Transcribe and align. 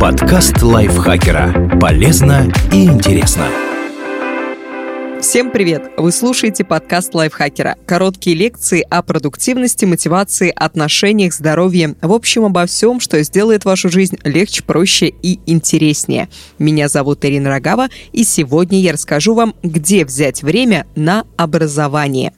Подкаст 0.00 0.62
лайфхакера. 0.62 1.78
Полезно 1.80 2.52
и 2.72 2.84
интересно. 2.86 3.46
Всем 5.20 5.50
привет! 5.50 5.92
Вы 5.96 6.12
слушаете 6.12 6.64
подкаст 6.64 7.14
лайфхакера. 7.14 7.76
Короткие 7.86 8.36
лекции 8.36 8.84
о 8.90 9.02
продуктивности, 9.02 9.84
мотивации, 9.84 10.52
отношениях, 10.54 11.32
здоровье. 11.32 11.94
В 12.02 12.12
общем, 12.12 12.44
обо 12.44 12.66
всем, 12.66 13.00
что 13.00 13.22
сделает 13.22 13.64
вашу 13.64 13.88
жизнь 13.88 14.18
легче, 14.24 14.62
проще 14.62 15.06
и 15.06 15.40
интереснее. 15.46 16.28
Меня 16.58 16.88
зовут 16.88 17.24
Ирина 17.24 17.50
Рогава, 17.50 17.88
и 18.12 18.24
сегодня 18.24 18.80
я 18.80 18.92
расскажу 18.92 19.34
вам, 19.34 19.54
где 19.62 20.04
взять 20.04 20.42
время 20.42 20.86
на 20.94 21.24
образование. 21.36 22.32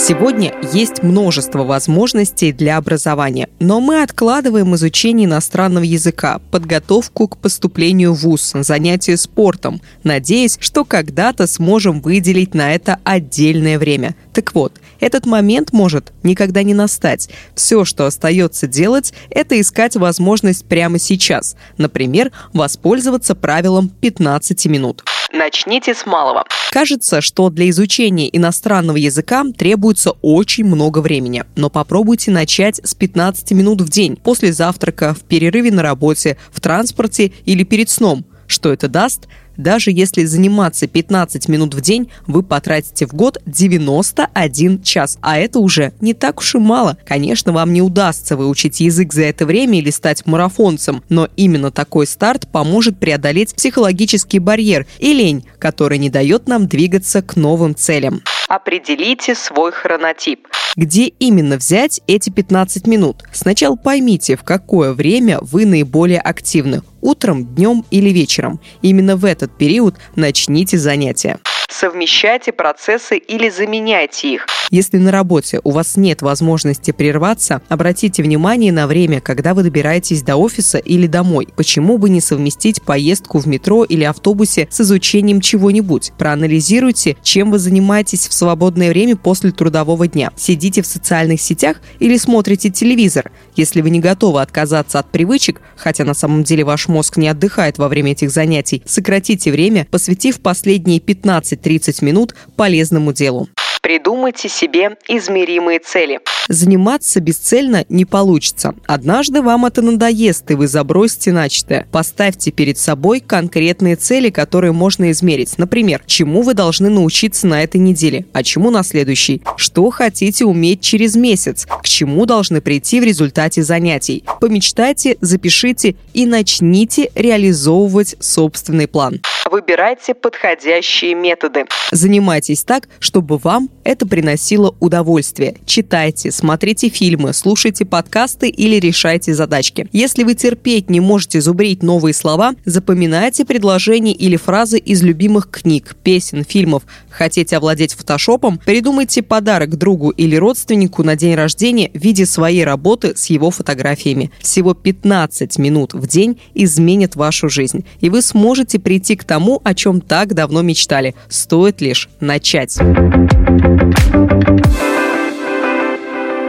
Сегодня 0.00 0.54
есть 0.72 1.02
множество 1.02 1.64
возможностей 1.64 2.52
для 2.52 2.76
образования, 2.76 3.48
но 3.58 3.80
мы 3.80 4.00
откладываем 4.02 4.76
изучение 4.76 5.26
иностранного 5.26 5.82
языка, 5.82 6.40
подготовку 6.52 7.26
к 7.26 7.36
поступлению 7.36 8.14
в 8.14 8.20
ВУЗ, 8.20 8.52
занятия 8.60 9.16
спортом, 9.16 9.82
надеясь, 10.04 10.56
что 10.60 10.84
когда-то 10.84 11.48
сможем 11.48 12.00
выделить 12.00 12.54
на 12.54 12.72
это 12.72 12.98
отдельное 13.02 13.76
время. 13.76 14.14
Так 14.32 14.54
вот, 14.54 14.80
этот 15.00 15.26
момент 15.26 15.72
может 15.72 16.12
никогда 16.22 16.62
не 16.62 16.74
настать. 16.74 17.28
Все, 17.56 17.84
что 17.84 18.06
остается 18.06 18.68
делать, 18.68 19.12
это 19.30 19.60
искать 19.60 19.96
возможность 19.96 20.64
прямо 20.64 21.00
сейчас. 21.00 21.56
Например, 21.76 22.30
воспользоваться 22.52 23.34
правилом 23.34 23.88
15 23.88 24.66
минут. 24.66 25.02
Начните 25.32 25.94
с 25.94 26.06
малого. 26.06 26.44
Кажется, 26.70 27.20
что 27.20 27.50
для 27.50 27.68
изучения 27.68 28.34
иностранного 28.34 28.96
языка 28.96 29.44
требуется 29.56 30.12
очень 30.22 30.64
много 30.64 31.00
времени, 31.00 31.44
но 31.56 31.68
попробуйте 31.68 32.30
начать 32.30 32.80
с 32.82 32.94
15 32.94 33.52
минут 33.52 33.82
в 33.82 33.90
день, 33.90 34.16
после 34.16 34.52
завтрака, 34.52 35.14
в 35.14 35.20
перерыве 35.24 35.70
на 35.70 35.82
работе, 35.82 36.38
в 36.50 36.60
транспорте 36.60 37.32
или 37.44 37.62
перед 37.64 37.90
сном. 37.90 38.24
Что 38.46 38.72
это 38.72 38.88
даст? 38.88 39.28
Даже 39.58 39.90
если 39.90 40.24
заниматься 40.24 40.86
15 40.86 41.48
минут 41.48 41.74
в 41.74 41.80
день, 41.80 42.10
вы 42.28 42.44
потратите 42.44 43.06
в 43.06 43.12
год 43.12 43.38
91 43.44 44.82
час. 44.82 45.18
А 45.20 45.36
это 45.36 45.58
уже 45.58 45.92
не 46.00 46.14
так 46.14 46.38
уж 46.38 46.54
и 46.54 46.58
мало. 46.58 46.96
Конечно, 47.04 47.52
вам 47.52 47.72
не 47.72 47.82
удастся 47.82 48.36
выучить 48.36 48.80
язык 48.80 49.12
за 49.12 49.24
это 49.24 49.44
время 49.46 49.78
или 49.80 49.90
стать 49.90 50.24
марафонцем, 50.26 51.02
но 51.08 51.28
именно 51.36 51.72
такой 51.72 52.06
старт 52.06 52.48
поможет 52.50 53.00
преодолеть 53.00 53.54
психологический 53.54 54.38
барьер 54.38 54.86
и 55.00 55.12
лень, 55.12 55.44
который 55.58 55.98
не 55.98 56.08
дает 56.08 56.46
нам 56.46 56.68
двигаться 56.68 57.20
к 57.20 57.34
новым 57.34 57.74
целям. 57.74 58.22
Определите 58.48 59.34
свой 59.34 59.72
хронотип. 59.72 60.46
Где 60.76 61.06
именно 61.06 61.56
взять 61.56 62.00
эти 62.06 62.30
15 62.30 62.86
минут? 62.86 63.24
Сначала 63.32 63.76
поймите, 63.76 64.36
в 64.36 64.42
какое 64.44 64.92
время 64.92 65.38
вы 65.42 65.66
наиболее 65.66 66.20
активны– 66.20 66.82
утром, 67.00 67.44
днем 67.44 67.84
или 67.90 68.10
вечером. 68.10 68.60
Именно 68.82 69.16
в 69.16 69.24
этот 69.48 69.56
период 69.56 69.96
начните 70.16 70.78
занятия 70.78 71.38
совмещайте 71.68 72.52
процессы 72.52 73.16
или 73.18 73.48
заменяйте 73.50 74.34
их. 74.34 74.46
Если 74.70 74.98
на 74.98 75.10
работе 75.10 75.60
у 75.64 75.70
вас 75.70 75.96
нет 75.96 76.20
возможности 76.20 76.90
прерваться, 76.90 77.62
обратите 77.68 78.22
внимание 78.22 78.72
на 78.72 78.86
время, 78.86 79.20
когда 79.20 79.54
вы 79.54 79.62
добираетесь 79.62 80.22
до 80.22 80.36
офиса 80.36 80.78
или 80.78 81.06
домой. 81.06 81.48
Почему 81.56 81.96
бы 81.96 82.10
не 82.10 82.20
совместить 82.20 82.82
поездку 82.82 83.38
в 83.38 83.46
метро 83.46 83.84
или 83.84 84.04
автобусе 84.04 84.68
с 84.70 84.80
изучением 84.80 85.40
чего-нибудь? 85.40 86.12
Проанализируйте, 86.18 87.16
чем 87.22 87.50
вы 87.50 87.58
занимаетесь 87.58 88.28
в 88.28 88.34
свободное 88.34 88.90
время 88.90 89.16
после 89.16 89.52
трудового 89.52 90.06
дня. 90.06 90.32
Сидите 90.36 90.82
в 90.82 90.86
социальных 90.86 91.40
сетях 91.40 91.80
или 91.98 92.16
смотрите 92.18 92.70
телевизор. 92.70 93.30
Если 93.56 93.80
вы 93.80 93.90
не 93.90 94.00
готовы 94.00 94.42
отказаться 94.42 94.98
от 94.98 95.10
привычек, 95.10 95.62
хотя 95.76 96.04
на 96.04 96.14
самом 96.14 96.44
деле 96.44 96.64
ваш 96.64 96.88
мозг 96.88 97.16
не 97.16 97.28
отдыхает 97.28 97.78
во 97.78 97.88
время 97.88 98.12
этих 98.12 98.30
занятий, 98.30 98.82
сократите 98.84 99.50
время, 99.50 99.86
посвятив 99.90 100.40
последние 100.40 101.00
15 101.00 101.57
30 101.62 102.02
минут 102.02 102.34
полезному 102.56 103.12
делу. 103.12 103.48
Придумайте 103.88 104.48
себе 104.48 104.96
измеримые 105.08 105.78
цели. 105.78 106.20
Заниматься 106.48 107.20
бесцельно 107.20 107.84
не 107.88 108.04
получится. 108.04 108.74
Однажды 108.86 109.40
вам 109.40 109.66
это 109.66 109.82
надоест, 109.82 110.50
и 110.50 110.54
вы 110.54 110.68
забросите 110.68 111.32
начатое. 111.32 111.86
Поставьте 111.92 112.50
перед 112.50 112.76
собой 112.76 113.20
конкретные 113.20 113.96
цели, 113.96 114.30
которые 114.30 114.72
можно 114.72 115.10
измерить. 115.10 115.56
Например, 115.58 116.02
чему 116.06 116.42
вы 116.42 116.54
должны 116.54 116.90
научиться 116.90 117.46
на 117.46 117.62
этой 117.62 117.78
неделе, 117.78 118.26
а 118.32 118.42
чему 118.42 118.70
на 118.70 118.82
следующей. 118.82 119.42
Что 119.56 119.88
хотите 119.90 120.44
уметь 120.44 120.80
через 120.80 121.16
месяц, 121.16 121.66
к 121.66 121.86
чему 121.86 122.26
должны 122.26 122.60
прийти 122.60 123.00
в 123.00 123.04
результате 123.04 123.62
занятий. 123.62 124.24
Помечтайте, 124.40 125.16
запишите 125.20 125.96
и 126.12 126.26
начните 126.26 127.10
реализовывать 127.14 128.16
собственный 128.20 128.88
план. 128.88 129.20
Выбирайте 129.50 130.12
подходящие 130.14 131.14
методы. 131.14 131.64
Занимайтесь 131.90 132.64
так, 132.64 132.88
чтобы 132.98 133.38
вам 133.38 133.70
это 133.82 134.06
приносило 134.06 134.74
удовольствие. 134.78 135.56
Читайте, 135.64 136.30
смотрите 136.30 136.90
фильмы, 136.90 137.32
слушайте 137.32 137.86
подкасты 137.86 138.50
или 138.50 138.76
решайте 138.76 139.32
задачки. 139.32 139.88
Если 139.92 140.22
вы 140.22 140.34
терпеть 140.34 140.90
не 140.90 141.00
можете 141.00 141.40
зубрить 141.40 141.82
новые 141.82 142.12
слова, 142.12 142.54
запоминайте 142.66 143.46
предложения 143.46 144.12
или 144.12 144.36
фразы 144.36 144.78
из 144.78 145.02
любимых 145.02 145.50
книг, 145.50 145.96
песен, 146.02 146.44
фильмов. 146.44 146.82
Хотите 147.08 147.56
овладеть 147.56 147.94
фотошопом? 147.94 148.58
Придумайте 148.58 149.22
подарок 149.22 149.78
другу 149.78 150.10
или 150.10 150.36
родственнику 150.36 151.02
на 151.02 151.16
день 151.16 151.34
рождения 151.34 151.90
в 151.94 151.98
виде 151.98 152.26
своей 152.26 152.64
работы 152.64 153.16
с 153.16 153.26
его 153.26 153.50
фотографиями. 153.50 154.30
Всего 154.40 154.74
15 154.74 155.58
минут 155.58 155.94
в 155.94 156.06
день 156.06 156.38
изменит 156.54 157.16
вашу 157.16 157.48
жизнь, 157.48 157.86
и 158.00 158.10
вы 158.10 158.20
сможете 158.20 158.78
прийти 158.78 159.16
к 159.16 159.24
тому, 159.24 159.37
о 159.64 159.74
чем 159.74 160.00
так 160.00 160.34
давно 160.34 160.62
мечтали. 160.62 161.14
Стоит 161.28 161.80
лишь 161.80 162.08
начать. 162.20 162.78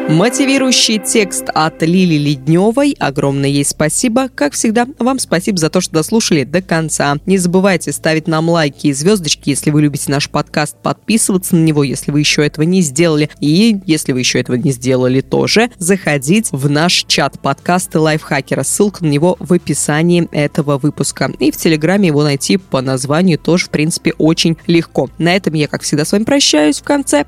Мотивирующий 0.10 0.98
текст 0.98 1.50
от 1.54 1.84
Лили 1.84 2.16
Ледневой. 2.16 2.96
Огромное 2.98 3.48
ей 3.48 3.64
спасибо. 3.64 4.28
Как 4.28 4.54
всегда, 4.54 4.88
вам 4.98 5.20
спасибо 5.20 5.60
за 5.60 5.70
то, 5.70 5.82
что 5.82 5.94
дослушали 5.94 6.46
до 6.46 6.64
конца. 6.64 7.18
Не 7.28 7.38
забывайте 7.38 7.92
ставить 7.92 8.28
нам 8.28 8.50
лайки 8.50 8.88
и 8.88 8.94
звездочки, 8.94 9.52
если 9.52 9.70
вы 9.70 9.84
любите 9.84 10.12
наш 10.12 10.28
подкаст, 10.28 10.78
подписываться 10.82 11.56
на 11.56 11.64
него, 11.64 11.84
если 11.84 12.10
вы 12.10 12.22
еще 12.22 12.44
этого 12.44 12.64
не 12.64 12.82
сделали. 12.82 13.30
И 13.40 13.78
если 13.86 14.12
вы 14.12 14.22
еще 14.22 14.40
этого 14.40 14.56
не 14.56 14.72
сделали 14.72 15.22
тоже, 15.22 15.70
заходить 15.78 16.48
в 16.52 16.68
наш 16.72 17.06
чат 17.08 17.40
подкаста 17.40 18.02
Лайфхакера. 18.02 18.64
Ссылка 18.64 19.06
на 19.06 19.10
него 19.10 19.38
в 19.40 19.54
описании 19.54 20.28
этого 20.32 20.80
выпуска. 20.80 21.32
И 21.38 21.52
в 21.52 21.58
Телеграме 21.58 22.08
его 22.08 22.24
найти 22.24 22.58
по 22.58 22.82
названию 22.82 23.38
тоже, 23.38 23.68
в 23.68 23.70
принципе, 23.70 24.14
очень 24.18 24.58
легко. 24.66 25.08
На 25.20 25.36
этом 25.36 25.54
я, 25.54 25.68
как 25.68 25.84
всегда, 25.84 26.04
с 26.04 26.12
вами 26.12 26.24
прощаюсь 26.24 26.80
в 26.80 26.84
конце. 26.84 27.28